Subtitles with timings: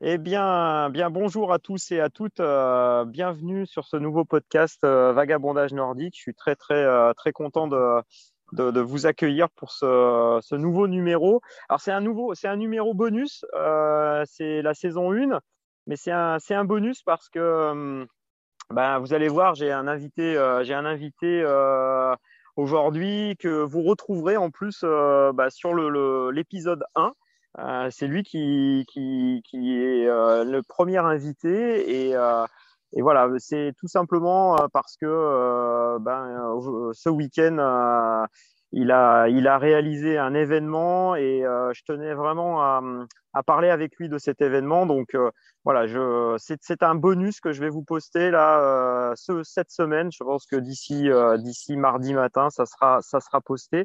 [0.00, 2.38] Eh bien, bien bonjour à tous et à toutes.
[2.38, 6.14] Euh, bienvenue sur ce nouveau podcast euh, Vagabondage nordique.
[6.14, 11.40] Je suis très très euh, très content de, vous accueillir pour ce, nouveau numéro.
[11.68, 13.44] Alors c'est un nouveau, c'est un numéro bonus.
[14.26, 15.40] c'est la saison 1,
[15.88, 18.06] mais c'est un c'est un bonus parce que
[18.70, 21.44] ben, vous allez voir, j'ai un invité, j'ai un invité
[22.54, 27.12] aujourd'hui que vous retrouverez en plus bah, sur l'épisode 1.
[27.58, 28.84] Euh, c'est lui qui,
[29.52, 32.44] est euh, le premier invité et, euh,
[32.92, 36.58] et voilà, c'est tout simplement parce que ben,
[36.92, 38.26] ce week-end,
[38.72, 44.40] il, a, réalisé un événement et je tenais vraiment à, parler avec lui de cet
[44.40, 44.86] événement.
[44.86, 45.14] Donc
[45.64, 45.86] voilà,
[46.38, 50.10] c'est, un bonus que je vais vous poster là ce, cette semaine.
[50.10, 51.10] Je pense que d'ici,
[51.76, 53.84] mardi matin, ça sera posté.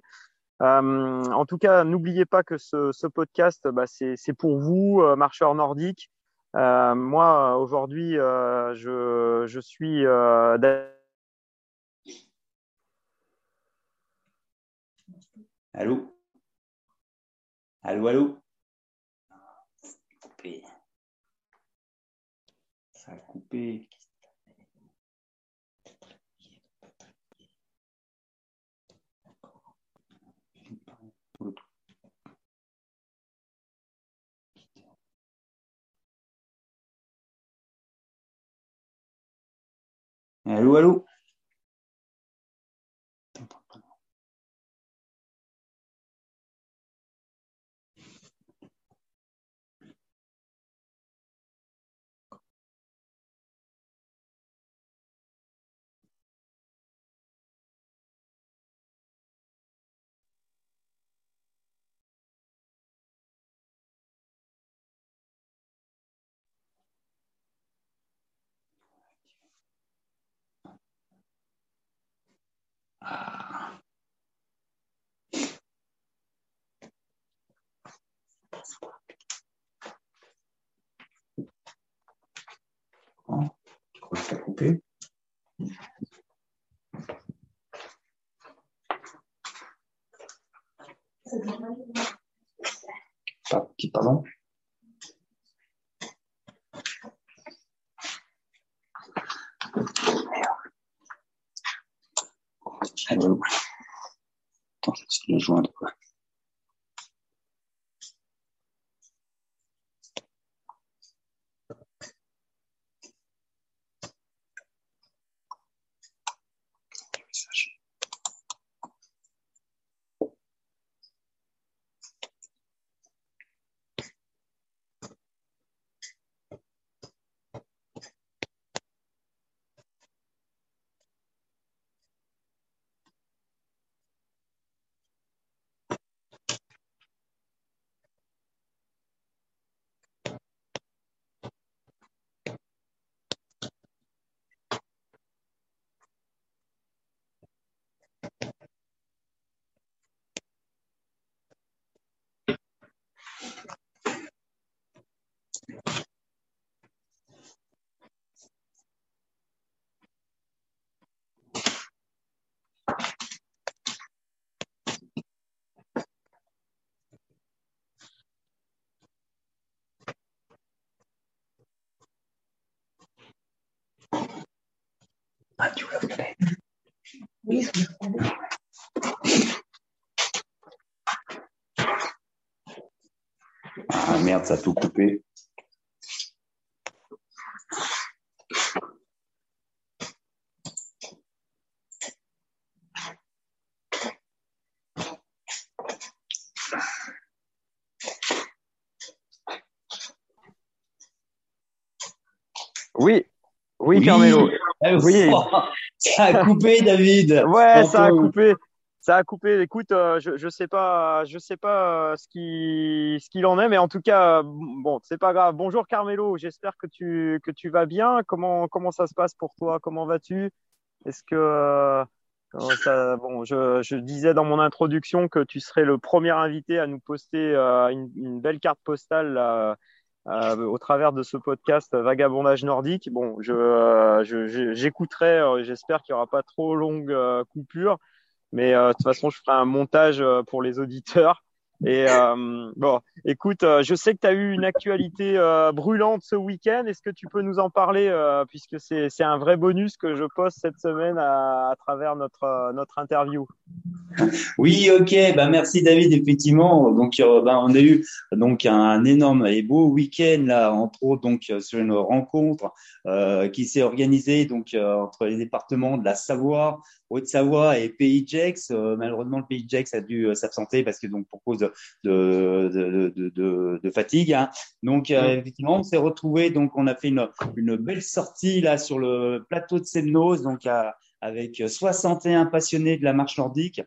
[0.62, 5.55] Euh, en tout cas, n'oubliez pas que ce, podcast, bah, c'est pour vous, euh, marcheurs
[5.55, 6.09] nordiques.
[6.55, 10.05] Euh, moi, aujourd'hui, je, je, suis
[15.74, 16.15] Allô?
[17.81, 18.37] Allô, allô?
[22.91, 23.90] Ça a coupé.
[40.46, 41.05] Allô, allô?
[84.53, 84.81] Coupé.
[93.91, 94.24] Pardon
[103.09, 103.41] Allô
[104.81, 105.93] Attends, je le joindre.
[175.66, 175.85] Ah, tu
[177.46, 177.66] Oui,
[183.90, 185.23] Ah merde, ça a tout coupé.
[202.96, 203.26] Oui,
[204.03, 204.50] oui, Carmelo.
[205.02, 205.32] Oui.
[205.97, 207.44] Ça a coupé, David.
[207.47, 208.53] Ouais, ça a coupé.
[209.00, 209.61] Ça a coupé.
[209.61, 213.59] Écoute, euh, je je sais pas, je sais pas euh, ce qui ce qu'il en
[213.59, 215.55] est, mais en tout cas, bon, c'est pas grave.
[215.55, 216.38] Bonjour Carmelo.
[216.38, 218.22] J'espère que tu que tu vas bien.
[218.28, 219.79] Comment comment ça se passe pour toi?
[219.82, 220.52] Comment vas-tu?
[221.05, 222.05] Est-ce que euh,
[222.84, 226.88] ça, bon, je, je disais dans mon introduction que tu serais le premier invité à
[226.88, 229.34] nous poster une, une, belle carte postale.
[229.34, 229.76] Là,
[230.28, 233.09] euh, au travers de ce podcast Vagabondage nordique.
[233.11, 237.16] Bon, je, euh, j'écouterai, euh, j'espère qu'il n'y aura pas trop longue
[237.49, 237.97] coupure,
[238.52, 241.43] mais de toute façon, je ferai un montage pour les auditeurs.
[241.85, 246.22] Et euh, bon, écoute, euh, je sais que tu as eu une actualité euh, brûlante
[246.24, 246.85] ce week-end.
[246.88, 248.09] Est-ce que tu peux nous en parler
[248.47, 253.47] puisque c'est un vrai bonus que je poste cette semaine à, travers notre notre interview?
[254.58, 255.14] Oui, ok.
[255.35, 256.13] Bah merci David.
[256.13, 261.21] Effectivement, donc bah, on a eu donc un énorme et beau week-end là, entre autres
[261.21, 262.71] donc sur une rencontre
[263.51, 266.79] qui s'est organisée donc entre les départements de la Savoie,
[267.13, 268.71] Haute-Savoie et Pays Gex.
[268.71, 271.71] malheureusement, le Pays Gex a dû s'absenter parce que donc pour cause de
[272.04, 274.33] de, de, de, fatigue.
[274.33, 274.50] Hein.
[274.81, 276.50] Donc euh, effectivement, on s'est retrouvé.
[276.50, 280.68] Donc on a fait une, une belle sortie là sur le plateau de Semnos, donc
[281.21, 283.81] avec 61 passionnés de la marche nordique,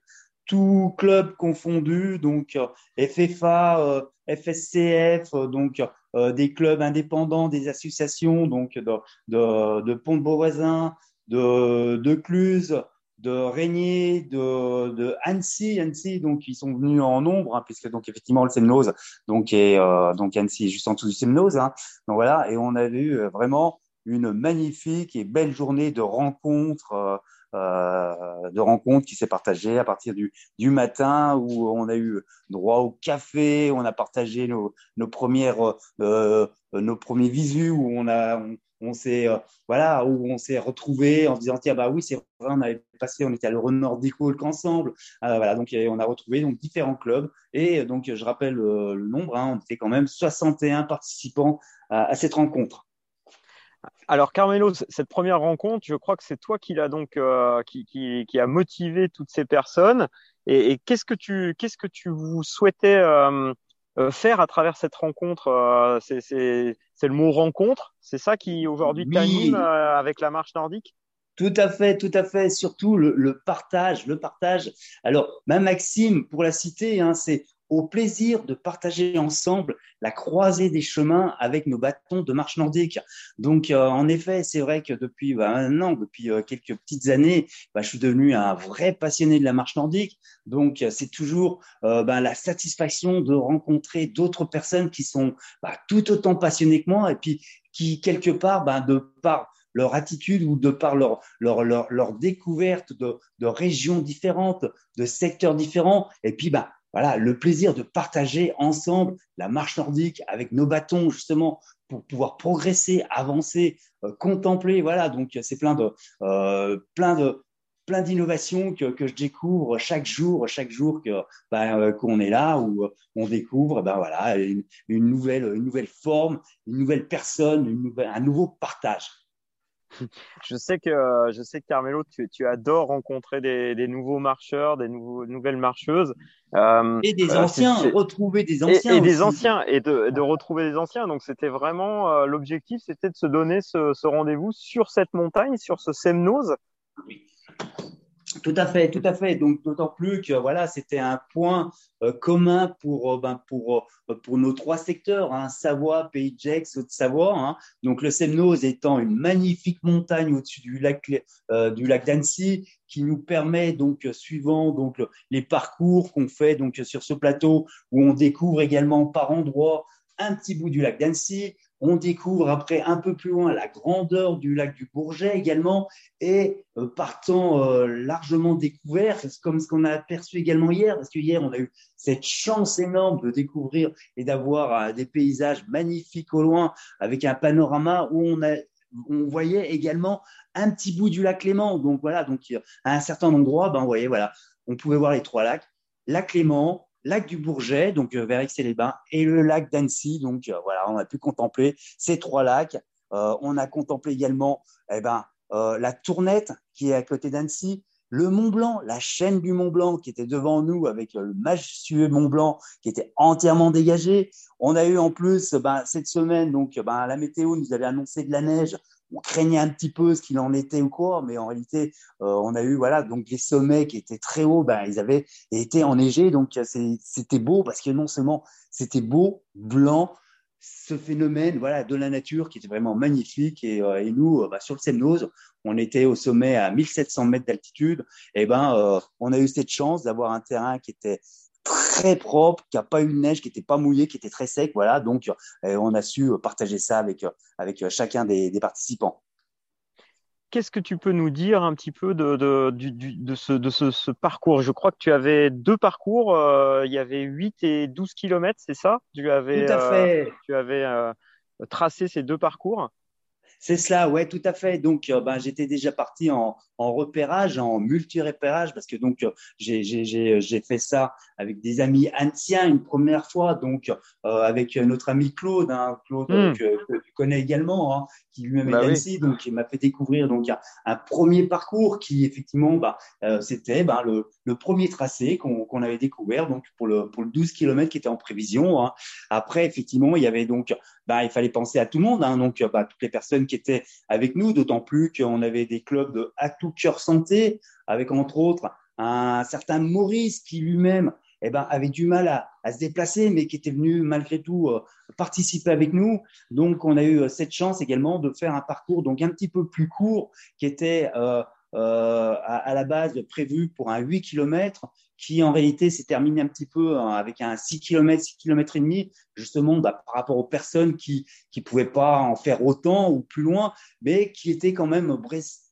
[0.47, 2.59] tout club confondu, donc
[2.99, 5.83] FFA, euh, FSCF, donc
[6.15, 8.93] euh, des clubs indépendants, des associations, donc de,
[9.29, 10.95] de, de Pont de Beauvoisin,
[11.29, 12.83] de, de Cluse,
[13.19, 18.09] de Régnier, de, de Annecy, Annecy, donc ils sont venus en nombre, hein, puisque donc
[18.09, 18.93] effectivement le Semnose,
[19.27, 21.73] donc et euh, donc Annecy est juste en dessous du Semnose, hein,
[22.09, 26.93] donc voilà, et on a eu euh, vraiment une magnifique et belle journée de rencontres,
[26.93, 27.17] euh,
[27.55, 32.23] euh, de rencontres qui s'est partagée à partir du, du matin où on a eu
[32.51, 38.09] droit au café, on a partagé nos, nos premières euh, nos premiers visus où on
[38.09, 39.39] a on, on s'est euh,
[39.69, 42.85] voilà où on s'est retrouvé en se disant tiens bah oui c'est vrai on avait
[42.99, 44.93] passé on était à l'Euro Nordic Walk ensemble.
[45.25, 47.31] Euh, voilà donc on a retrouvé donc différents clubs.
[47.53, 52.15] Et donc je rappelle euh, le nombre hein, on était quand même 61 participants à,
[52.15, 52.87] cette rencontre.
[54.09, 57.19] Alors Carmelo, cette première rencontre, je crois que c'est toi qui l'a donc
[57.67, 60.09] qui, qui, qui, a motivé toutes ces personnes.
[60.47, 63.01] Et, et qu'est-ce que tu qu'est-ce que tu vous souhaitais
[63.99, 69.09] euh, faire à travers cette rencontre euh, C'est le mot rencontre, c'est ça qui aujourd'hui
[69.09, 70.95] t'anime euh, avec la marche nordique?
[71.37, 72.49] Tout à fait, tout à fait.
[72.49, 74.73] Surtout le, le, partage, le partage.
[75.05, 80.71] Alors, même Maxime, pour la citer, hein, c'est au plaisir de partager ensemble la croisée
[80.71, 82.99] des chemins avec nos bâtons de marche nordique.
[83.39, 87.09] Donc, euh, en effet, c'est vrai que depuis bah, un an, depuis euh, quelques petites
[87.09, 90.19] années, bah, je suis devenu un vrai passionné de la marche nordique.
[90.47, 95.35] Donc, euh, c'est toujours bah, la satisfaction de rencontrer d'autres personnes qui sont
[95.89, 100.57] tout autant passionnées que moi et puis qui, quelque part, de par leur attitude ou
[100.57, 104.65] de par leur, leur, leur, leur découverte de, de régions différentes,
[104.97, 110.23] de secteurs différents, et puis bah, voilà, le plaisir de partager ensemble la marche nordique
[110.29, 114.81] avec nos bâtons, justement, pour pouvoir progresser, avancer, euh, contempler.
[114.81, 115.91] Voilà, donc c'est plein de,
[116.23, 117.45] euh, plein de,
[117.85, 122.59] plein d'innovations que, je découvre chaque jour, chaque jour que ben, euh, qu'on est là
[122.59, 124.01] où on découvre ben
[124.89, 129.26] une nouvelle forme, une nouvelle personne, une nouvelle, un nouveau partage.
[130.45, 130.91] Je sais que,
[131.33, 135.57] je sais que Carmelo, tu, tu adores rencontrer des, des, nouveaux marcheurs, des nouveaux, nouvelles
[135.57, 136.15] marcheuses.
[136.55, 138.95] Euh, et des euh, anciens, retrouver des anciens.
[138.95, 141.07] Et, et des anciens, et de, de, retrouver des anciens.
[141.07, 145.57] Donc, c'était vraiment euh, l'objectif, c'était de se donner ce, ce rendez-vous sur cette montagne,
[145.57, 146.57] sur ce Semnose.
[147.07, 147.27] Oui.
[148.43, 149.37] Tout à fait, tout à fait.
[149.37, 151.71] Donc d'autant plus que voilà, c'était un point
[152.03, 156.39] euh, commun pour euh, ben, pour euh, pour nos trois secteurs, hein, Savoie, Pays de
[156.39, 157.39] Gex, Haute-Savoie.
[157.39, 157.57] Hein.
[157.83, 161.11] Donc le Semnoz étant une magnifique montagne au-dessus du lac
[161.75, 165.01] du lac d'Annecy, qui nous permet donc suivant donc
[165.31, 169.87] les parcours qu'on fait donc sur ce plateau où on découvre également par endroits
[170.19, 174.39] un petit bout du lac d'Annecy, on découvre après un peu plus loin la grandeur
[174.39, 175.89] du lac du Bourget également
[176.21, 181.19] et euh, partant euh, largement découvert, comme ce qu'on a aperçu également hier, parce que
[181.19, 186.33] hier on a eu cette chance énorme de découvrir et d'avoir euh, des paysages magnifiques
[186.33, 188.57] au loin avec un panorama où on a
[189.11, 190.23] on voyait également
[190.55, 191.79] un petit bout du lac Léman.
[191.79, 192.41] Donc voilà, donc
[192.85, 194.33] à un certain endroit, ben, voyez, voilà,
[194.67, 195.69] on pouvait voir les trois lacs,
[196.07, 200.19] lac Léman, lac du Bourget, donc euh, vers Aix-les-Bains, et le lac d'Annecy.
[200.19, 202.77] Donc euh, voilà, on a pu contempler ces trois lacs.
[203.13, 208.31] Euh, on a contemplé également eh ben, la Tournette qui est à côté d'Annecy, le
[208.31, 212.29] Mont Blanc, la chaîne du Mont Blanc qui était devant nous avec le majestueux Mont
[212.29, 214.31] Blanc qui était entièrement dégagé.
[214.59, 218.25] On a eu en plus ben, cette semaine, donc ben, la météo nous avait annoncé
[218.25, 218.77] de la neige
[219.13, 222.27] on craignait un petit peu ce qu'il en était ou quoi, mais en réalité, euh,
[222.27, 225.85] on a eu voilà donc les sommets qui étaient très hauts, ben ils avaient été
[225.85, 230.15] enneigés, donc c'était beau parce que non seulement c'était beau, blanc,
[230.59, 233.63] ce phénomène voilà de la nature qui était vraiment magnifique.
[233.63, 235.31] Et, euh, nous euh, bah, sur le Semnose,
[235.65, 240.03] on était au sommet à 1700 mètres d'altitude, et ben on a eu cette chance
[240.03, 241.21] d'avoir un terrain qui était
[241.67, 244.47] très propre, qui a pas eu de neige, qui était pas mouillé, qui était très
[244.47, 244.73] sec.
[244.75, 245.29] Voilà, donc
[245.65, 247.25] euh, on a su partager ça avec,
[247.59, 249.23] avec chacun des, participants.
[250.51, 254.11] qu'est-ce que tu peux nous dire un petit peu de, de, de, ce, de ce,
[254.11, 254.63] parcours?
[254.63, 256.37] Je crois que tu avais deux parcours,
[256.85, 258.99] il y avait 8 et 12 kilomètres, c'est ça?
[259.15, 260.33] Tu avais, Tout à fait.
[260.45, 260.85] tu avais
[261.69, 262.91] tracé ces deux parcours
[263.59, 264.79] c'est cela, ouais, tout à fait.
[264.79, 269.31] Donc, euh, ben, j'étais déjà parti en, en repérage, en multi-repérage, parce que donc euh,
[269.59, 275.35] j'ai fait ça avec des amis anciens une première fois, donc euh, avec notre ami
[275.35, 276.53] Claude, hein, Claude hmm.
[276.55, 280.29] que, tu connais également, hein, qui lui-même est bah d'Annecy, donc il m'a fait découvrir
[280.29, 280.49] donc
[280.85, 282.99] un, premier parcours qui effectivement, bah,
[283.41, 287.53] c'était bah, le, le, premier tracé qu'on avait découvert, donc pour le pour le 12
[287.53, 288.83] km qui était en prévision.
[288.83, 288.93] Hein.
[289.31, 290.75] Après, effectivement, il y avait donc,
[291.07, 293.85] bah, il fallait penser à tout le monde, donc bah, toutes les personnes qui étaient
[294.09, 298.71] avec nous, d'autant plus qu'on avait des clubs de atout cœur santé, avec entre autres
[298.99, 301.13] un certain Maurice qui lui-même
[301.43, 304.83] eh ben, avait du mal à, se déplacer, mais qui était venu malgré tout euh,
[305.17, 306.23] participer avec nous.
[306.51, 309.49] Donc, on a eu euh, cette chance également de faire un parcours donc un petit
[309.49, 314.87] peu plus court, qui était euh, à, la base prévu pour un 8 km,
[315.19, 318.77] qui en réalité s'est terminé un petit peu hein, avec un 6 km, 6 km
[318.77, 323.11] et demi, justement bah, par rapport aux personnes qui qui pouvaient pas en faire autant
[323.11, 325.17] ou plus loin, mais qui étaient quand même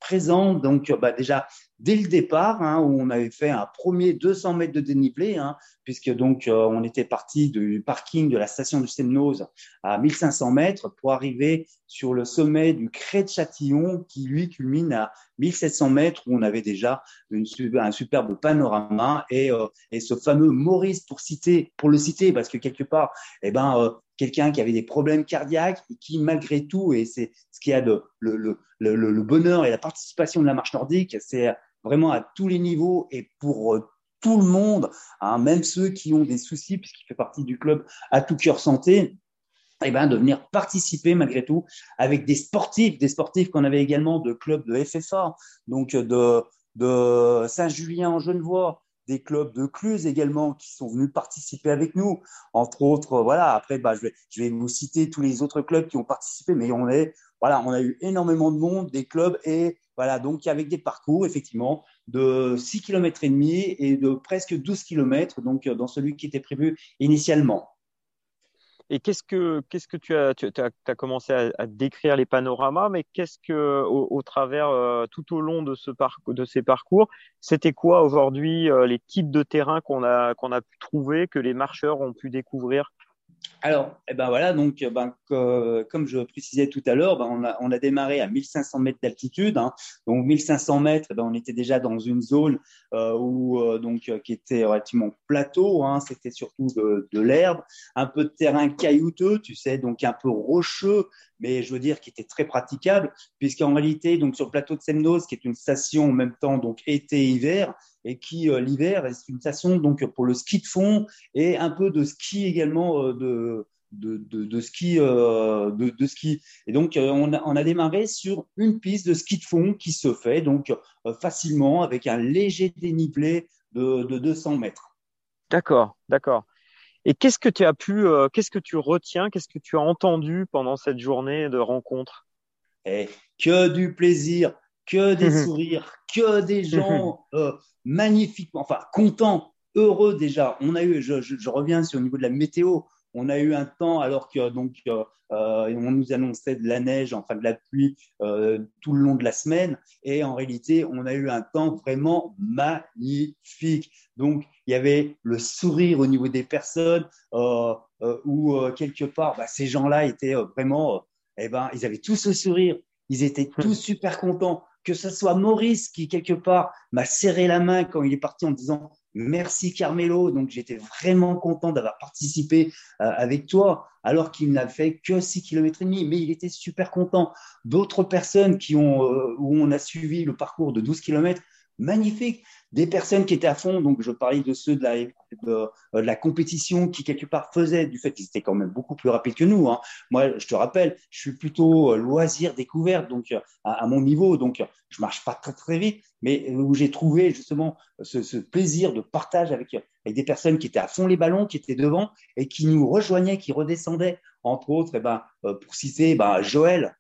[0.01, 0.63] présentes.
[0.63, 1.47] Donc bah, déjà
[1.79, 5.57] dès le départ, hein, où on avait fait un premier 200 mètres de dénivelé, hein,
[5.85, 9.47] puisque donc euh, on était parti du parking de la station du Semnose
[9.83, 14.93] à 1500 mètres pour arriver sur le sommet du Cré de Châtillon, qui lui culmine
[14.93, 21.01] à 1700 mètres, où on avait déjà un superbe panorama euh, et ce fameux Maurice
[21.01, 23.11] pour citer, pour le citer, parce que quelque part,
[23.43, 27.33] eh ben, euh, quelqu'un qui avait des problèmes cardiaques et qui, malgré tout, et c'est
[27.51, 31.17] ce qui a de, le, le, le, bonheur et la participation de la marche nordique,
[31.21, 33.89] c'est vraiment à tous les niveaux et pour euh,
[34.21, 37.85] tout le monde, hein, même ceux qui ont des soucis, puisqu'il fait partie du club
[38.11, 39.19] à tout cœur santé,
[39.85, 41.67] eh ben, de venir participer malgré tout
[41.99, 45.35] avec des sportifs, des sportifs qu'on avait également de clubs de FFA,
[45.67, 46.43] donc de,
[46.77, 52.23] de Saint-Julien en Genevois, des clubs de Cluse également qui sont venus participer avec nous.
[52.53, 55.87] Entre autres, voilà, après, bah, je, vais, je vais vous citer tous les autres clubs
[55.87, 59.39] qui ont participé, mais on est, voilà, on a eu énormément de monde, des clubs
[59.45, 64.55] et voilà, donc avec des parcours, effectivement, de 6 km et demi et de presque
[64.55, 67.74] 12 km, donc dans celui qui était prévu initialement.
[68.91, 73.05] Et qu'est-ce que, qu'est-ce que tu as, tu as, commencé à, décrire les panoramas, mais
[73.15, 77.09] qu'est-ce que, au, travers, euh, tout au long de, ce parcours, de ces parcours,
[77.41, 81.39] c'était quoi aujourd'hui euh, les types de terrains qu'on a, qu'on a pu trouver, que
[81.39, 82.93] les marcheurs ont pu découvrir
[83.65, 85.15] alors, eh ben voilà, donc euh, ben,
[85.91, 89.57] comme je précisais tout à l'heure, ben, on, a, démarré à 1500 mètres d'altitude.
[89.57, 89.73] Hein.
[90.07, 92.59] Donc 1500 mètres, eh ben, on était déjà dans une zone
[92.93, 95.83] euh, où euh, donc qui était relativement plateau.
[95.83, 96.01] Hein.
[96.01, 97.63] C'était surtout de, de l'herbe,
[97.95, 101.07] un peu de terrain caillouteux, tu sais, donc un peu rocheux,
[101.41, 104.83] mais je veux dire qui était très praticable, puisqu'en réalité, donc sur le plateau de
[104.83, 107.73] Semnos, qui est une station en même temps donc été-hiver,
[108.05, 111.71] et qui euh, l'hiver est une station donc pour le ski de fond et un
[111.71, 116.95] peu de ski également euh, de de, de, ski euh, de, de, ski et donc
[116.97, 120.43] on a, on a démarré sur une piste de ski de fond qui se fait
[120.43, 120.77] donc
[121.23, 124.97] facilement avec un léger dénivelé de, de 200 mètres.
[125.49, 126.43] D'accord, d'accord.
[127.05, 130.47] Et qu'est-ce que tu as pu, qu'est-ce que tu retiens, qu'est-ce que tu as entendu
[130.51, 132.27] pendant cette journée de rencontre?
[132.85, 133.09] Et
[133.39, 134.55] Que du plaisir,
[134.87, 137.53] que des sourires, que des gens euh,
[137.85, 140.57] magnifiquement, enfin contents, heureux déjà.
[140.61, 142.81] On a eu, je, je, reviens sur le niveau de la météo,
[143.13, 146.81] on a eu un temps alors que donc euh, euh, on nous annonçait de la
[146.81, 147.97] neige, enfin de la pluie
[148.81, 152.37] tout le long de la semaine, et en réalité on a eu un temps vraiment
[152.39, 153.91] magnifique.
[154.17, 159.67] Donc il y avait le sourire au niveau des personnes, où quelque part bah, ces
[159.67, 161.05] gens-là étaient vraiment,
[161.37, 162.77] eh ben ils avaient tous le sourire,
[163.09, 167.61] ils étaient tous super contents que ce soit Maurice qui, quelque part, m'a serré la
[167.61, 170.31] main quand il est parti en disant merci Carmelo.
[170.31, 175.43] Donc, j'étais vraiment content d'avoir participé euh, avec toi, alors qu'il n'a fait que 6
[175.43, 177.33] km et demi, mais il était super content.
[177.65, 181.41] D'autres personnes qui ont, euh, où on a suivi le parcours de 12 km,
[181.79, 184.97] magnifique des personnes qui étaient à fond, donc je parlais de ceux de la,
[185.43, 189.11] de, la compétition qui quelque part faisaient du fait qu'ils étaient quand même beaucoup plus
[189.11, 189.69] rapides que nous.
[189.69, 189.81] Hein.
[190.11, 194.37] Moi, je te rappelle, je suis plutôt euh, loisir découverte, donc euh, à, mon niveau,
[194.37, 199.01] donc je marche pas très très vite, mais où j'ai trouvé justement ce, plaisir de
[199.01, 202.49] partage avec, avec des personnes qui étaient à fond les ballons, qui étaient devant et
[202.49, 204.21] qui nous rejoignaient, qui redescendaient.
[204.47, 206.95] Entre autres, et eh ben, euh, pour citer ben, Joël,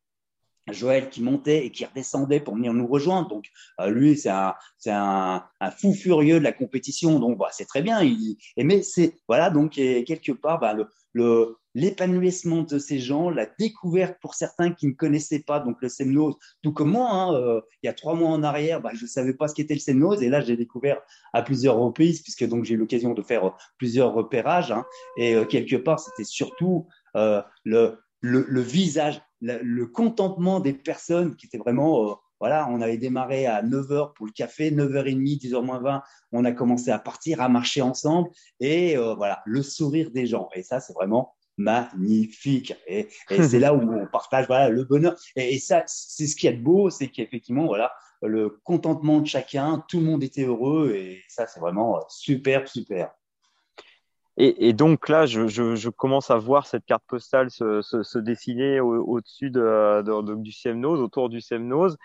[0.73, 3.28] Joël qui montait et qui redescendait pour venir nous rejoindre.
[3.28, 3.47] Donc
[3.80, 5.44] euh, lui, c'est un, c'est un,
[5.78, 7.18] fou furieux de la compétition.
[7.18, 8.02] Donc bah, c'est très bien.
[8.02, 10.75] Il, mais c'est voilà donc quelque part bah,
[11.75, 16.37] l'épanouissement de ces gens, la découverte pour certains qui ne connaissaient pas donc le Semnose,
[16.62, 19.09] tout comme moi, hein, euh, il y a trois mois en arrière, bah, je ne
[19.09, 21.00] savais pas ce qu'était le Semnose et là j'ai découvert
[21.33, 24.85] à plusieurs reprises puisque donc j'ai eu l'occasion de faire plusieurs repérages hein,
[25.16, 26.87] et quelque part c'était surtout
[28.25, 34.12] le, visage, le, contentement des personnes qui étaient vraiment voilà, on avait démarré à 9h
[34.12, 38.28] pour le café, 9h30, 10h moins 20, on a commencé à partir, à marcher ensemble
[38.60, 40.48] et euh, voilà, le sourire des gens.
[40.54, 42.74] Et ça, c'est vraiment magnifique.
[42.86, 43.08] Et,
[43.48, 45.16] c'est là où on partage voilà, le bonheur.
[45.36, 50.00] Et, ça, c'est ce qui est beau, c'est qu'effectivement, voilà, le contentement de chacun, tout
[50.00, 53.10] le monde était heureux et ça, c'est vraiment super, super.
[54.36, 61.00] Et, donc là, je, commence à voir cette carte postale se, dessiner au-dessus du Semnose,
[61.00, 61.96] autour du Semnose.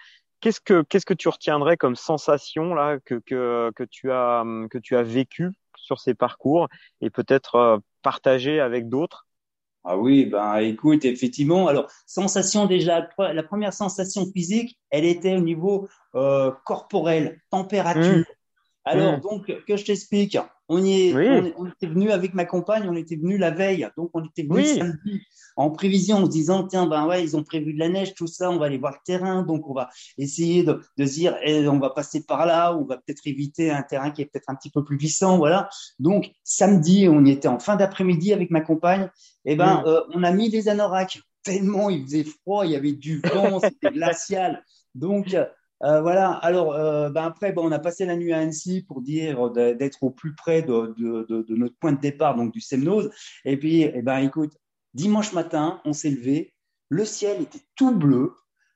[0.41, 4.77] Qu'est-ce que qu'est-ce que tu retiendrais comme sensation là que que que tu as que
[4.77, 6.69] tu as vécu sur ces parcours
[7.01, 9.27] et peut-être euh, partager avec d'autres?
[9.83, 11.67] Ah oui, ben écoute, effectivement.
[11.67, 18.19] Alors sensation déjà, la première sensation physique, elle était au niveau euh, corporel, température.
[18.19, 18.25] Mmh.
[18.85, 19.21] Alors mmh.
[19.21, 20.37] donc que je t'explique.
[20.71, 24.11] On, y est, on, était venu avec ma compagne, on était venu la veille, donc
[24.13, 25.21] on était venu samedi
[25.55, 28.27] en prévision, en se disant tiens ben ouais ils ont prévu de la neige, tout
[28.27, 31.37] ça, on va aller voir le terrain, donc on va essayer de, de se dire
[31.43, 34.49] eh, on va passer par là, on va peut-être éviter un terrain qui est peut-être
[34.49, 35.69] un petit peu plus glissant, voilà.
[35.97, 39.09] Donc samedi, on y était en fin d'après-midi avec ma compagne,
[39.45, 42.75] et eh ben euh, on a mis des anoraks tellement il faisait froid, il y
[42.75, 45.35] avait du vent, c'était glacial, donc
[45.83, 49.49] euh, voilà, alors euh, ben après, on a passé la nuit à Annecy pour dire
[49.51, 53.09] d'être au plus près de, notre point de départ, donc du Semnose.
[53.45, 54.57] Et puis, eh ben, écoute,
[54.93, 56.53] dimanche matin, on s'est levé,
[56.89, 58.33] le ciel était tout bleu,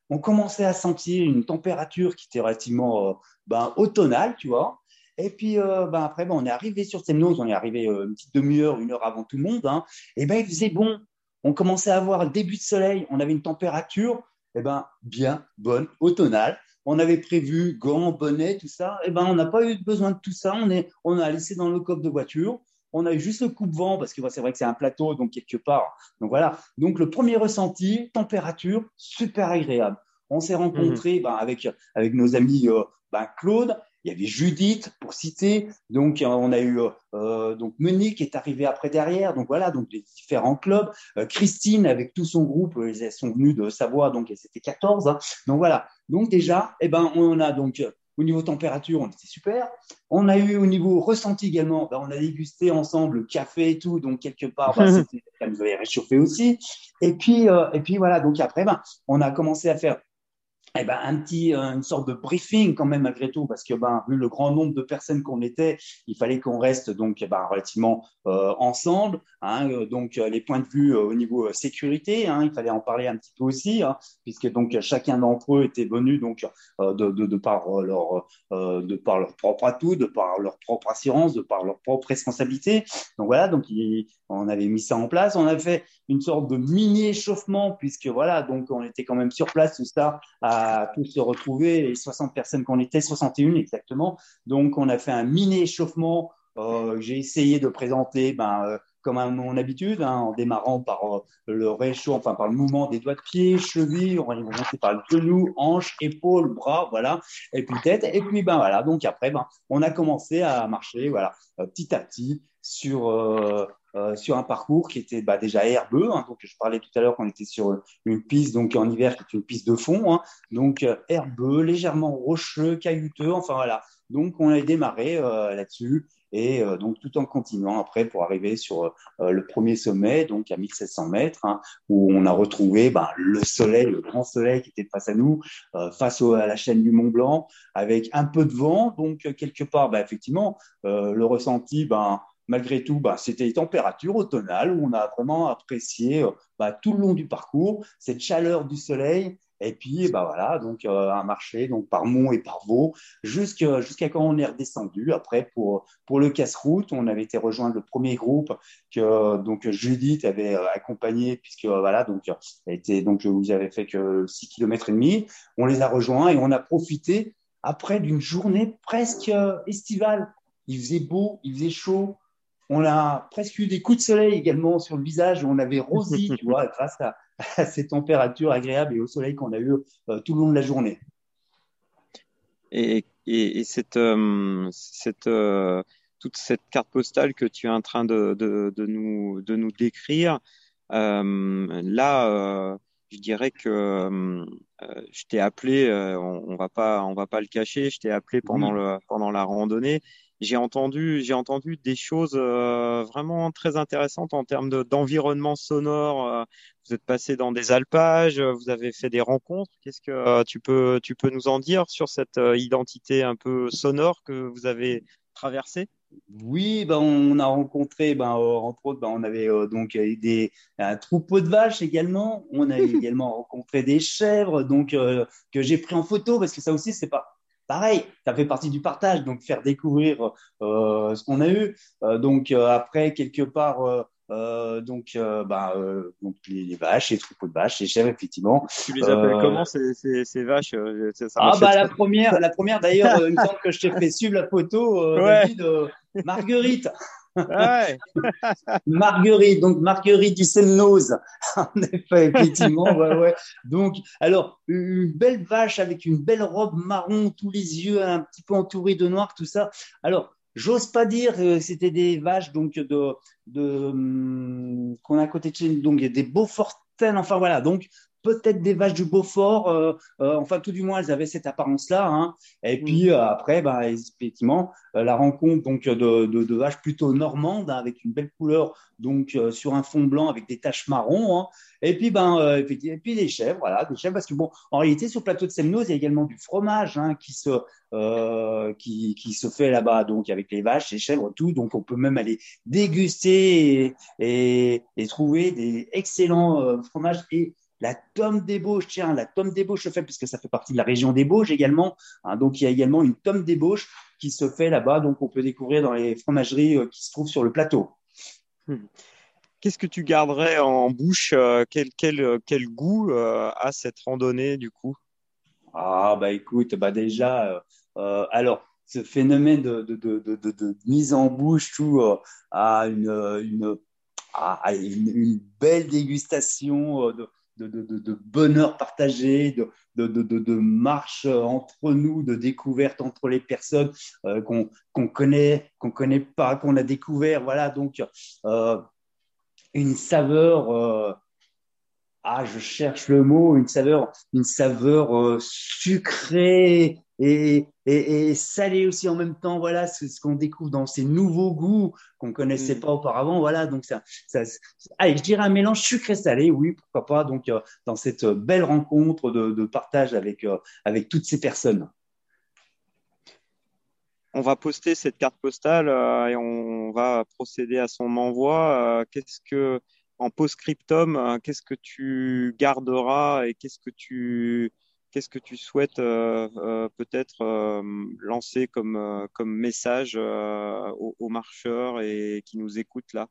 [0.10, 3.14] on commençait à sentir une température qui était relativement euh,
[3.48, 4.80] ben, automnale, tu vois.
[5.18, 8.34] Et puis ben, après, ben, on est arrivé sur Semnose, on est arrivé une petite
[8.34, 9.66] demi-heure, une heure avant tout le monde.
[9.66, 9.84] Hein.
[10.18, 11.00] et ben il faisait bon,
[11.44, 14.24] on commençait à avoir le début de soleil, on avait une température
[14.56, 19.00] eh ben, bien bonne, automnale on avait prévu gants, bonnets, tout ça.
[19.06, 20.54] Eh ben, on n'a pas eu besoin de tout ça.
[20.56, 22.60] On, est, on a laissé dans le coffre de voiture.
[22.92, 25.32] On a eu juste le coupe-vent parce que c'est vrai que c'est un plateau, donc
[25.32, 25.96] quelque part.
[26.22, 26.60] Donc voilà.
[26.78, 29.98] Donc le premier ressenti, température, super agréable.
[30.30, 31.24] On s'est rencontrés mhm.
[31.24, 35.70] ben, avec, avec nos amis euh, ben, Claude il y avait Judith pour citer.
[35.90, 36.80] Donc euh, on a eu
[37.14, 39.34] euh, donc Monique qui est arrivée après derrière.
[39.34, 40.92] Donc voilà, donc les différents clubs.
[41.18, 45.08] Euh, Christine avec tout son groupe, elles sont venues de Savoie, donc c'était 14.
[45.08, 45.20] Hein.
[45.48, 45.88] Donc voilà.
[46.10, 47.84] Donc déjà, eh ben on a donc
[48.16, 49.68] au niveau température, on était super.
[50.12, 53.80] On a eu au niveau ressenti également, ben, on a dégusté ensemble le café et
[53.80, 55.04] tout, donc quelque part, ben,
[55.40, 56.60] ça nous avait réchauffé aussi.
[57.02, 60.00] Et puis, et puis voilà, donc après, ben, on a commencé à faire
[60.76, 63.76] eh ben, un petit, euh, une sorte de briefing quand même malgré tout, parce que
[63.76, 67.28] ben, vu le grand nombre de personnes qu'on était, il fallait qu'on reste donc eh
[67.28, 69.20] ben, relativement euh, ensemble.
[69.42, 73.08] Hein, euh, donc les points de vue au niveau sécurité, hein, il fallait en parler
[73.08, 76.46] un petit peu aussi, hein, puisque donc chacun d'entre eux était venu donc
[76.80, 81.42] de, de, par leur de par leur propre atout, de par leur propre assurance, de
[81.42, 82.84] par leur propre responsabilité.
[83.20, 83.66] Donc voilà, donc
[84.30, 85.36] on avait mis ça en place.
[85.36, 89.32] On a fait une sorte de mini échauffement, puisque voilà, donc on était quand même
[89.32, 90.63] sur place tout ça à
[90.96, 94.18] tous se retrouver, les 60 personnes qu'on était, 61 exactement.
[94.46, 96.32] Donc, on a fait un mini échauffement.
[96.58, 101.16] Euh, j'ai essayé de présenter ben, euh, comme à mon habitude, hein, en démarrant par
[101.16, 104.78] euh, le réchaud, enfin par le mouvement des doigts de pied, chevilles, on va monter
[104.80, 107.22] par le genou, hanche, épaule, bras, voilà,
[107.54, 108.84] et puis tête, et puis ben voilà.
[108.84, 113.10] Donc après, ben on a commencé à marcher, voilà, petit à petit sur
[113.96, 116.10] euh, sur un parcours qui était bah, déjà herbeux.
[116.12, 119.16] Hein, donc, je parlais tout à l'heure qu'on était sur une piste donc en hiver
[119.16, 120.12] qui est une piste de fond.
[120.12, 123.32] Hein, donc, euh, herbeux, légèrement rocheux, caillouteux.
[123.32, 123.84] Enfin, voilà.
[124.10, 126.08] Donc, on a démarré euh, là-dessus.
[126.36, 131.10] Et donc, tout en continuant après pour arriver sur le premier sommet, donc à 1700
[131.10, 135.10] mètres, hein, où on a retrouvé bah, le soleil, le grand soleil qui était face
[135.10, 135.42] à nous,
[135.96, 138.96] face à la chaîne du Mont Blanc, avec un peu de vent.
[138.98, 144.74] Donc, quelque part, bah, effectivement, le ressenti, ben, malgré tout, bah, c'était les températures automnales
[144.74, 148.78] où on a vraiment apprécié euh, bah, tout le long du parcours cette chaleur du
[148.78, 149.38] soleil.
[149.66, 154.10] Et puis, bah voilà, donc euh, un marché donc par Mont et par Vaux jusqu'à
[154.10, 155.14] quand on est redescendu.
[155.14, 158.52] Après, pour pour le casse-route, on avait été rejoindre le premier groupe
[158.94, 162.30] que donc Judith avait euh, accompagné puisque voilà donc
[162.68, 165.28] était donc vous avez fait que 6 km et demi.
[165.58, 169.32] On les a rejoints et on a profité après d'une journée presque
[169.66, 170.34] estivale.
[170.68, 172.18] Il faisait beau, il faisait chaud,
[172.70, 175.44] on a presque eu des coups de soleil également sur le visage.
[175.44, 177.16] On avait rosi, tu vois, grâce à,
[177.66, 179.74] ces températures agréables et au soleil qu'on a eu
[180.10, 181.00] euh, tout le long de la journée.
[182.72, 183.06] Et,
[183.64, 184.70] cette, euh,
[185.28, 185.84] euh,
[186.20, 188.36] toute cette carte postale que tu es en train de,
[188.78, 190.40] nous, de nous décrire,
[190.90, 192.78] là,
[193.12, 194.46] je dirais que
[195.12, 198.42] je t'ai appelé, on, on, va pas, on va pas le cacher, je t'ai appelé
[198.42, 200.02] pendant le pendant la randonnée
[200.44, 206.28] j'ai entendu, j'ai entendu des choses euh, vraiment très intéressantes en termes d'environnement sonore.
[206.28, 206.44] Euh,
[206.88, 209.72] vous êtes passé dans des alpages, vous avez fait des rencontres.
[209.82, 213.70] Qu'est-ce que euh, tu peux, tu peux nous en dire sur cette identité un peu
[213.70, 215.04] sonore que vous avez
[215.34, 215.88] traversée?
[216.44, 221.42] Oui, ben on a rencontré, ben, entre autres, ben, on avait donc des, un troupeau
[221.42, 222.46] de vaches également.
[222.52, 226.72] On a également rencontré des chèvres, donc que j'ai pris en photo parce que ça
[226.72, 227.33] aussi c'est pas
[227.74, 230.32] pareil, ça fait partie du partage, donc faire découvrir
[230.62, 231.76] euh, ce qu'on a eu.
[232.04, 233.80] Euh, donc euh, après, quelque part,
[234.30, 235.76] donc, bah,
[236.22, 238.66] donc les, vaches, les troupeaux de vaches, les chèvres, effectivement.
[238.86, 240.74] Tu les appelles comment ces, ces, ces vaches
[241.36, 244.36] Ah bah la première, la première d'ailleurs, il me semble que je t'ai fait suivre
[244.36, 245.64] la photo, David,
[246.26, 246.90] Marguerite.
[248.88, 251.18] Marguerite, donc Marguerite du Seine-Nose.
[251.56, 253.36] en effet, effectivement, ouais, ouais.
[253.66, 258.44] Donc, alors, une belle vache avec une belle robe marron, tous les yeux un petit
[258.44, 259.70] peu entourés de noir, tout ça.
[260.04, 263.14] Alors, j'ose pas dire que c'était des vaches donc de,
[263.48, 267.62] de hum, qu'on a à côté de chez nous, donc des beaux fortaines, enfin voilà.
[267.62, 267.88] Donc,
[268.24, 272.08] peut-être des vaches du Beaufort, euh, euh, enfin tout du moins elles avaient cette apparence-là.
[272.08, 272.36] Hein.
[272.64, 273.10] Et puis mm.
[273.10, 278.14] euh, après, bah, effectivement, la rencontre donc de, de, vaches plutôt normandes hein, avec une
[278.14, 281.38] belle couleur donc sur un fond blanc avec des taches marron.
[281.38, 281.48] Hein.
[281.82, 285.10] Et puis ben et puis des chèvres, voilà, des chèvres parce que bon, en réalité
[285.10, 287.60] sur le plateau de Semnoz, il y a également du fromage qui se
[288.78, 291.52] qui, qui, se fait là-bas donc avec les vaches, les chèvres, tout.
[291.52, 298.46] Donc on peut même aller déguster et, et, trouver des excellents fromages et la tome
[298.46, 301.26] d'ébauche, tiens, la tome d'ébauche se fait puisque ça fait partie de la région des
[301.26, 301.98] Bauges également.
[302.24, 305.02] Hein, donc il y a également une tome d'ébauche qui se fait là-bas.
[305.02, 307.92] Donc on peut découvrir dans les fromageries euh, qui se trouvent sur le plateau.
[308.68, 308.86] Hmm.
[309.60, 314.56] Qu'est-ce que tu garderais en bouche euh, quel, quel, euh, quel, goût a cette randonnée
[314.56, 314.96] du coup?
[315.74, 317.66] Ah bah écoute, bah déjà,
[317.96, 322.02] alors ce phénomène de, de, de, de, mise en bouche tout
[322.52, 323.78] a une, une,
[324.68, 329.52] une, une, belle dégustation de, de, bonheur partagé,
[329.96, 333.92] de, de, marche entre nous, de découverte entre les personnes
[334.26, 337.44] euh, qu'on connaît, qu'on connaît pas, qu'on a découvert.
[337.44, 338.02] Voilà, donc
[338.46, 338.82] euh,
[339.74, 340.72] une saveur.
[340.72, 341.14] Euh,
[342.26, 349.08] ah, je cherche le mot, une saveur, une saveur sucrée et, et, et, salé aussi
[349.08, 349.60] en même temps.
[349.60, 352.80] Voilà, ce qu'on découvre dans ces nouveaux goûts qu'on connaissait mm.
[352.80, 353.40] pas auparavant.
[353.40, 354.44] Voilà, donc ça, ça,
[354.98, 357.24] allez, je dirais un mélange sucré-salé, oui, pourquoi pas.
[357.24, 361.90] Donc euh, dans cette belle rencontre de, de partage avec euh, avec toutes ces personnes.
[364.36, 369.06] On va poster cette carte postale euh, et on va procéder à son envoi.
[369.12, 369.80] qu'est-ce que
[370.20, 374.72] en post-scriptum, qu'est-ce que tu garderas et qu'est-ce que tu
[375.14, 377.84] qu'est-ce que tu souhaites euh, euh, peut-être euh,
[378.20, 383.30] lancer comme, comme message aux, aux, marcheurs et qui nous écoutent là?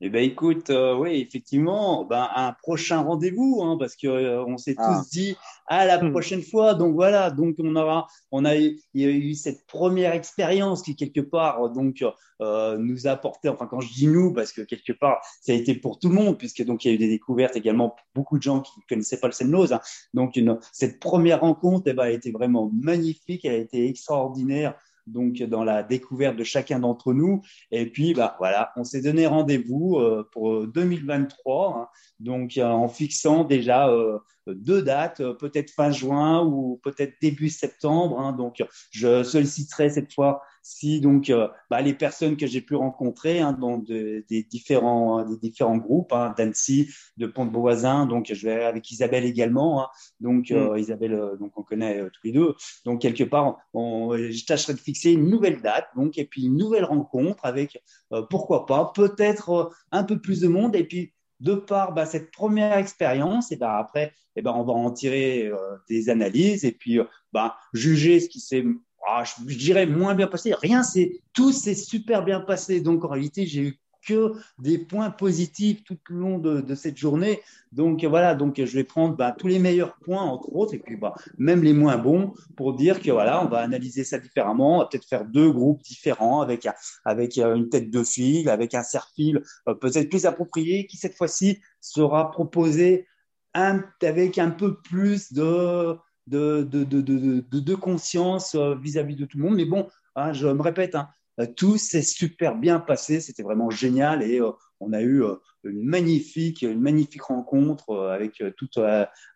[0.00, 4.56] Eh ben écoute, euh, oui, effectivement, ben, un prochain rendez-vous, hein, parce que euh, on
[4.56, 5.00] s'est ah.
[5.02, 6.12] tous dit à la hmm.
[6.12, 6.74] prochaine fois.
[6.74, 10.82] Donc voilà, donc on aura, on a eu, il y a eu cette première expérience
[10.82, 12.04] qui quelque part donc
[12.40, 13.48] euh, nous a apporté.
[13.48, 16.14] Enfin, quand je dis nous, parce que quelque part ça a été pour tout le
[16.14, 18.72] monde, puisque donc il y a eu des découvertes également pour beaucoup de gens qui
[18.78, 19.80] ne connaissaient pas le seine Hein.
[20.14, 24.74] Donc une, cette première rencontre, eh ben, a été vraiment magnifique, elle a été extraordinaire
[25.12, 27.42] donc dans la découverte de chacun d'entre nous.
[27.70, 31.88] Et puis, bah, voilà, on s'est donné rendez-vous euh, pour 2023, hein.
[32.20, 38.20] donc euh, en fixant déjà euh, deux dates, peut-être fin juin ou peut-être début septembre.
[38.20, 38.32] Hein.
[38.32, 43.40] donc, je solliciterai cette fois si donc euh, bah, les personnes que j'ai pu rencontrer
[43.40, 48.90] hein, dans des différents des différents groupes hein, d'Annecy, de Pont-de-Beauvoisin, donc je vais avec
[48.90, 49.88] Isabelle également, hein,
[50.20, 50.78] donc euh, mm.
[50.78, 52.54] Isabelle euh, donc on connaît tous les deux,
[52.84, 56.58] donc quelque part on, je tâcherai de fixer une nouvelle date, donc et puis une
[56.58, 57.82] nouvelle rencontre avec
[58.28, 60.76] pourquoi pas peut-être un peu plus de monde.
[60.76, 64.72] Et puis de par bah, cette première expérience, et ben après, et ben on va
[64.72, 65.50] en tirer
[65.88, 66.98] des analyses et puis
[67.32, 68.64] bah, juger ce qui s'est
[69.06, 70.54] ah, je, dirais moins bien passé.
[70.54, 72.80] Rien, c'est tout s'est super bien passé.
[72.80, 77.40] Donc en réalité, j'ai eu que des points positifs tout le long de, cette journée.
[77.72, 80.96] Donc voilà, donc je vais prendre bah, tous les meilleurs points entre autres et puis
[80.96, 84.86] bah, même les moins bons pour dire que voilà, on va analyser ça différemment.
[84.86, 86.66] Peut-être faire deux groupes différents avec
[87.04, 91.16] avec euh, une tête de fil, avec un serre-fil euh, peut-être plus approprié qui cette
[91.16, 93.06] fois-ci sera proposé
[93.54, 95.96] avec un peu plus de
[96.28, 99.56] de, conscience euh, vis-à-vis de tout le monde.
[99.56, 101.08] Mais bon, hein, je me répète, hein,
[101.40, 105.24] euh, tout s'est super bien passé, c'était vraiment génial et euh, on a eu
[105.64, 108.40] une magnifique, une magnifique rencontre avec,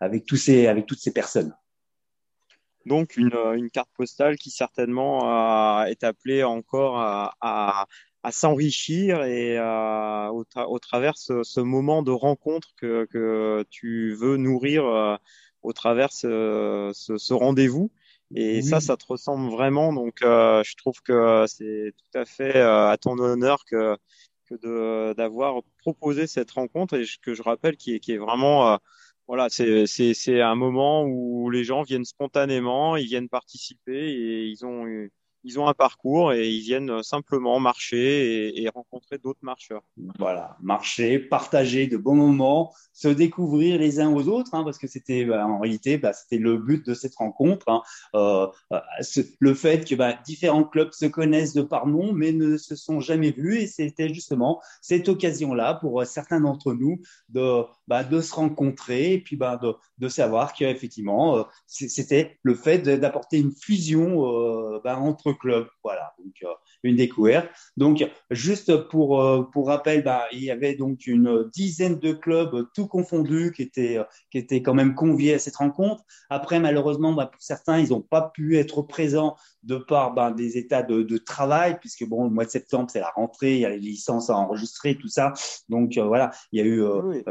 [0.01, 1.53] avec, ces, avec toutes ces personnes.
[2.87, 7.87] Donc une, carte postale qui certainement est appelée encore à,
[8.31, 15.19] s'enrichir et au, travers ce, moment de rencontre que tu veux nourrir
[15.63, 17.91] au travers ce, ce, ce rendez-vous.
[18.35, 19.93] Et ça, ça te ressemble vraiment.
[19.93, 23.97] Donc, euh, je trouve que c'est tout à fait euh, à ton honneur que,
[24.47, 28.77] que d'avoir proposé cette rencontre et que je rappelle qui est, qui est vraiment, euh,
[29.29, 34.87] voilà, c'est un moment où les gens viennent spontanément, ils viennent participer et ils ont
[35.45, 39.83] ils ont un parcours et ils viennent simplement marcher et, rencontrer d'autres marcheurs.
[40.19, 44.87] Voilà, marcher, partager de bons moments, se découvrir les uns aux autres, hein, parce que
[44.87, 47.69] c'était bah, en réalité bah, c'était le but de cette rencontre.
[47.69, 47.83] Hein.
[48.15, 48.81] Euh, euh
[49.41, 53.01] le fait que bah, différents clubs se connaissent de par nom, mais ne se sont
[53.01, 57.65] jamais vus, et c'était justement cette occasion-là pour euh, certains d'entre nous de,
[58.21, 64.27] se rencontrer et puis de, de savoir qu'effectivement euh, c'était le fait d'apporter une fusion
[64.27, 64.81] euh,
[65.35, 65.69] club.
[65.83, 67.49] Voilà, donc euh, une découverte.
[67.77, 72.67] Donc, juste pour, euh, pour rappel, bah, il y avait donc une dizaine de clubs
[72.75, 73.99] tout confondus qui étaient,
[74.31, 76.03] qui étaient quand même conviés à cette rencontre.
[76.31, 80.59] Après, malheureusement, bah, pour certains, ils n'ont pas pu être présents de par bah, des
[80.59, 83.65] états de, de, travail, puisque bon, le mois de septembre, c'est la rentrée, il y
[83.65, 85.33] a les licences à enregistrer, tout ça.
[85.69, 86.85] Donc euh, voilà, il y a eu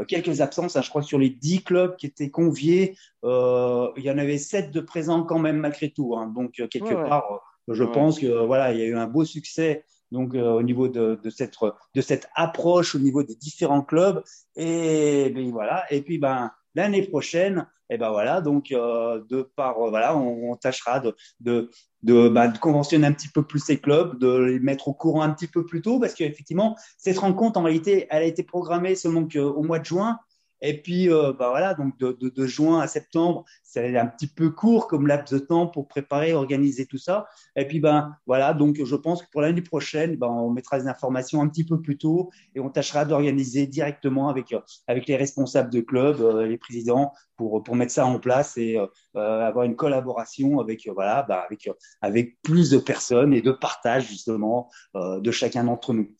[0.07, 0.75] quelques absences.
[0.75, 4.37] Hein, je crois que sur les dix clubs qui étaient conviés, il y en avait
[4.37, 6.15] sept de présents quand même malgré tout.
[6.15, 6.31] Hein.
[6.33, 10.35] Donc quelque part je pense que voilà, il y a eu un beau succès donc
[10.35, 11.55] euh, au niveau de, de, cette
[11.95, 14.23] de cette approche au niveau des différents clubs.
[14.55, 15.85] Et ben, voilà.
[15.89, 20.55] Et puis ben l'année prochaine et ben voilà donc euh, de par euh, voilà on,
[20.55, 21.69] tâchera de de
[22.03, 25.21] de, ben, de, conventionner un petit peu plus ces clubs, de les mettre au courant
[25.21, 28.95] un petit peu plus tôt, parce qu'effectivement, cette rencontre, en réalité, elle a été programmée
[28.95, 30.17] seulement au mois de juin,
[30.61, 34.51] et puis, euh, bah voilà, donc de, de, juin à septembre, c'est un petit peu
[34.51, 37.27] court comme laps de temps pour préparer, organiser tout ça.
[37.55, 40.87] Et puis, ben voilà, donc je pense que pour l'année prochaine, ben, on mettra des
[40.87, 44.55] informations un petit peu plus tôt et on tâchera d'organiser directement avec
[44.87, 48.77] avec les responsables de club, euh, les présidents, pour pour mettre ça en place et
[48.77, 51.69] euh, avoir une collaboration avec voilà, ben, avec
[52.01, 56.11] avec plus de personnes et de partage justement de chacun d'entre nous.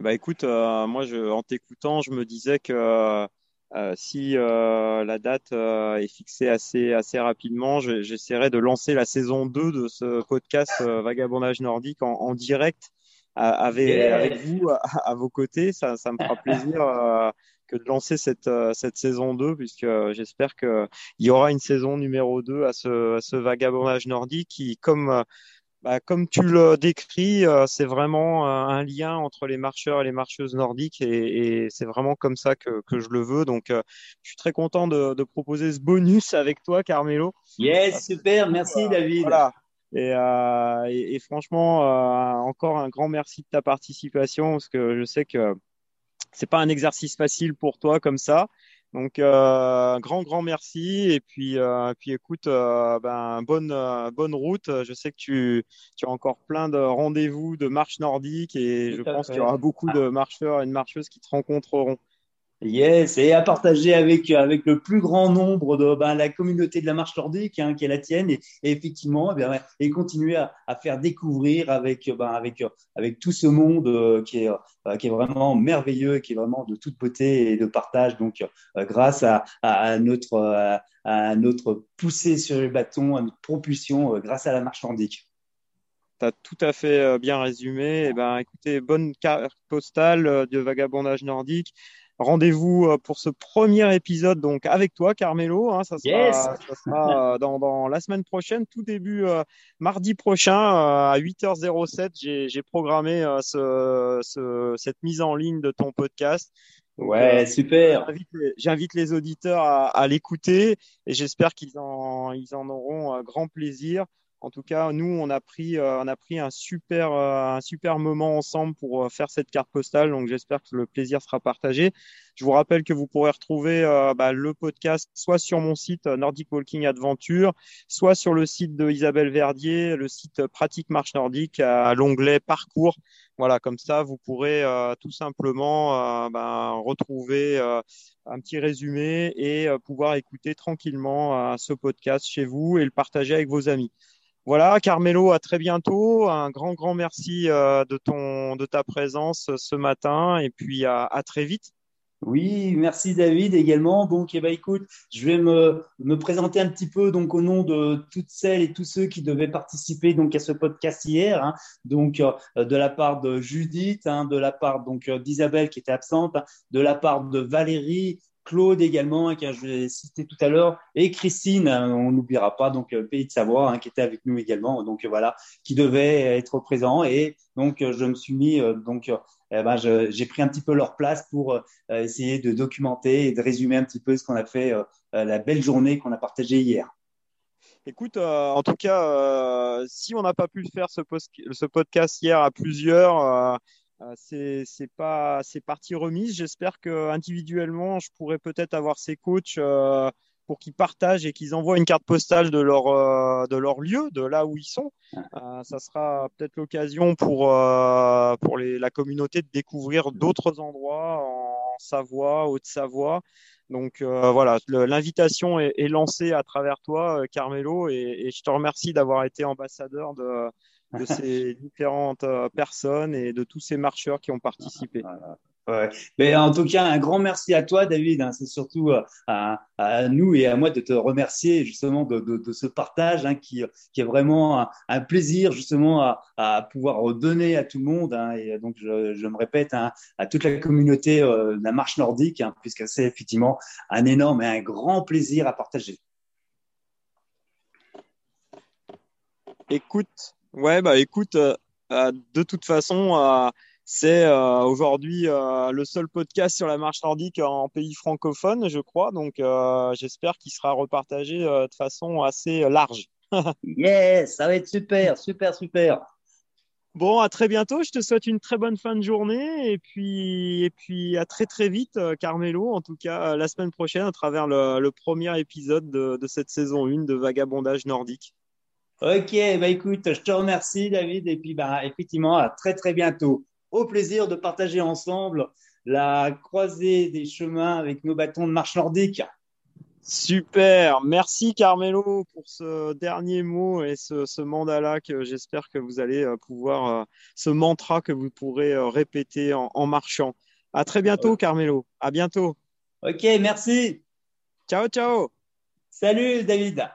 [0.00, 5.04] Eh ben, écoute, euh, moi, je, en t'écoutant, je me disais que euh, si euh,
[5.04, 10.22] la date est fixée assez, assez rapidement, j'essaierai de lancer la saison 2 de ce
[10.22, 12.92] podcast Vagabondage nordique en, en direct
[13.34, 15.74] avec, avec vous à, vos côtés.
[15.74, 17.32] Ça, ça me fera plaisir
[17.66, 22.40] que de lancer cette, cette saison 2, puisque j'espère qu'il y aura une saison numéro
[22.40, 25.24] 2 à ce, à ce Vagabondage nordique qui, comme
[25.82, 30.04] bah, comme tu le décris, euh, c'est vraiment euh, un lien entre les marcheurs et
[30.04, 33.46] les marcheuses nordiques et, et c'est vraiment comme ça que, que, je le veux.
[33.46, 33.82] Donc, euh,
[34.22, 37.32] je suis très content de, de, proposer ce bonus avec toi, Carmelo.
[37.58, 39.22] Yes, super, merci David.
[39.22, 39.52] Voilà.
[39.92, 40.12] Et,
[40.92, 41.80] et, et, franchement,
[42.46, 45.56] encore un grand merci de ta participation parce que je sais que
[46.30, 48.46] c'est pas un exercice facile pour toi comme ça.
[48.92, 51.10] Donc, euh, grand, grand merci.
[51.10, 53.72] Et puis, euh, puis écoute, euh, ben, bonne,
[54.12, 54.68] bonne route.
[54.84, 55.64] Je sais que tu,
[55.96, 59.58] tu as encore plein de rendez-vous de marche nordique et je pense qu'il y aura
[59.58, 61.98] beaucoup de marcheurs et de marcheuses qui te rencontreront.
[62.62, 66.86] Yes, et à partager avec avec le plus grand nombre de ben, la communauté de
[66.86, 69.46] la marche nordique hein, qui est la tienne et, effectivement eh
[69.78, 72.62] et continuer à, faire découvrir avec ben, avec
[72.96, 76.66] avec tout ce monde euh, qui est euh, qui est vraiment merveilleux qui est vraiment
[76.68, 82.60] de toute beauté et de partage donc euh, grâce à, notre à, notre poussée sur
[82.60, 85.26] les bâtons à notre propulsion grâce à la marche nordique.
[86.18, 88.08] Tu as tout à fait bien résumé.
[88.10, 91.72] Eh ben, écoutez, bonne carte postale de vagabondage nordique.
[92.20, 95.70] Rendez-vous euh, pour ce premier épisode donc avec toi, Carmelo.
[95.72, 99.42] Hein, ça sera, ça sera euh, dans, dans, la semaine prochaine, tout début euh,
[99.78, 102.10] mardi prochain à 8h07.
[102.50, 106.52] J'ai programmé ce, ce, cette mise en ligne de ton podcast.
[106.98, 108.06] ouais, super.
[108.58, 113.48] J'invite les, les, auditeurs à, à l'écouter et j'espère qu'ils en, ils en auront grand
[113.48, 114.04] plaisir.
[114.42, 117.60] En tout cas, nous, on a pris, euh, on a pris un super, euh, un
[117.60, 120.10] super moment ensemble pour euh, faire cette carte postale.
[120.10, 121.92] Donc, j'espère que le plaisir sera partagé.
[122.36, 123.82] Je vous rappelle que vous pourrez retrouver
[124.16, 127.52] bah, le podcast soit sur mon site Nordic Walking Adventure,
[127.86, 132.96] soit sur le site de Isabelle Verdier, le site Pratique Marche Nordique à l'onglet Parcours.
[133.36, 134.64] Voilà, comme ça, vous pourrez
[135.00, 142.78] tout simplement bah, retrouver un petit résumé et pouvoir écouter tranquillement ce podcast chez vous
[142.78, 143.92] et le partager avec vos amis.
[144.46, 146.28] Voilà, Carmelo, à très bientôt.
[146.28, 151.44] Un grand, grand merci de, ton, de ta présence ce matin et puis à très
[151.44, 151.72] vite.
[152.22, 154.04] Oui, merci David également.
[154.04, 157.62] Donc, eh ben, écoute, je vais me, me, présenter un petit peu donc au nom
[157.62, 161.42] de toutes celles et tous ceux qui devaient participer donc à ce podcast hier.
[161.42, 161.54] Hein.
[161.86, 165.78] donc, euh, de la part de Judith, hein, de la part donc euh, d'Isabelle qui
[165.78, 170.26] était absente, hein, de la part de Valérie, Claude également, hein, que je l'ai cité
[170.26, 174.02] tout à l'heure, et Christine, on n'oubliera pas, donc euh, Pays de Savoie, qui était
[174.02, 177.04] avec nous également, donc voilà, qui devait être présent.
[177.04, 179.10] Et donc, je me suis mis donc
[179.52, 183.32] eh ben, j'ai pris un petit peu leur place pour euh, essayer de documenter et
[183.32, 186.12] de résumer un petit peu ce qu'on a fait, euh, euh, la belle journée qu'on
[186.12, 186.88] a partagée hier.
[187.86, 191.00] Écoute, en tout cas, si on n'a pas pu faire ce,
[191.66, 193.58] podcast hier à plusieurs,
[194.16, 194.64] c'est
[194.96, 196.34] pas c'est partie remise.
[196.36, 199.58] J'espère que individuellement, je pourrais peut-être avoir ces coachs
[200.50, 204.08] pour qu'ils partagent et qu'ils envoient une carte postale de leur, euh, de leur lieu,
[204.10, 204.90] de là où ils sont.
[205.14, 211.24] Euh, ça sera peut-être l'occasion pour, euh, pour les, la communauté de découvrir d'autres endroits
[211.24, 213.20] en Savoie, Haute-Savoie.
[213.68, 218.92] Donc voilà, l'invitation est, est, lancée à travers toi, Carmelo, et, et je te remercie
[218.92, 220.50] d'avoir été ambassadeur de,
[220.92, 222.24] de ces différentes
[222.54, 225.02] personnes et de tous ces marcheurs qui ont participé.
[226.18, 228.20] Mais en tout cas, un grand merci à toi, David.
[228.20, 228.32] Hein.
[228.32, 232.36] C'est surtout euh, à, à, nous et à moi de te remercier justement de, de,
[232.36, 237.56] de ce partage hein, qui, qui est vraiment un, plaisir justement à, à, pouvoir donner
[237.56, 238.14] à tout le monde.
[238.14, 238.32] Hein.
[238.32, 241.98] Et donc, je, je me répète hein, à toute la communauté euh, de la marche
[241.98, 243.58] nordique, puisque c'est effectivement
[243.90, 245.98] un énorme et un grand plaisir à partager.
[249.68, 251.54] Écoute, ouais, bah écoute, euh,
[251.90, 253.52] de toute façon.
[253.92, 258.78] C'est euh, aujourd'hui euh, le seul podcast sur la marche nordique en pays francophone, je
[258.78, 259.10] crois.
[259.10, 263.06] Donc, euh, j'espère qu'il sera repartagé de façon assez large.
[263.64, 266.06] yes, ça va être super, super, super.
[266.94, 267.82] Bon, à très bientôt.
[267.82, 271.46] Je te souhaite une très bonne fin de journée et puis, et puis à très
[271.46, 272.72] très vite, Carmelo.
[272.72, 276.86] En tout cas, la semaine prochaine à travers le, premier épisode de, de, cette saison
[276.86, 278.34] 1 de Vagabondage nordique.
[279.02, 283.46] Ok, bah écoute, je te remercie David et puis bah effectivement à très très bientôt
[283.70, 285.48] au plaisir de partager ensemble
[285.86, 289.22] la croisée des chemins avec nos bâtons de marche nordique.
[290.02, 296.00] Super, merci Carmelo pour ce dernier mot et ce, ce mandala que j'espère que vous
[296.00, 300.34] allez euh, pouvoir, euh, ce mantra que vous pourrez euh, répéter en, en marchant.
[300.72, 302.56] À très bientôt Carmelo, à bientôt.
[303.02, 304.02] Ok, merci.
[304.68, 305.30] Ciao, ciao.
[305.90, 306.90] Salut David.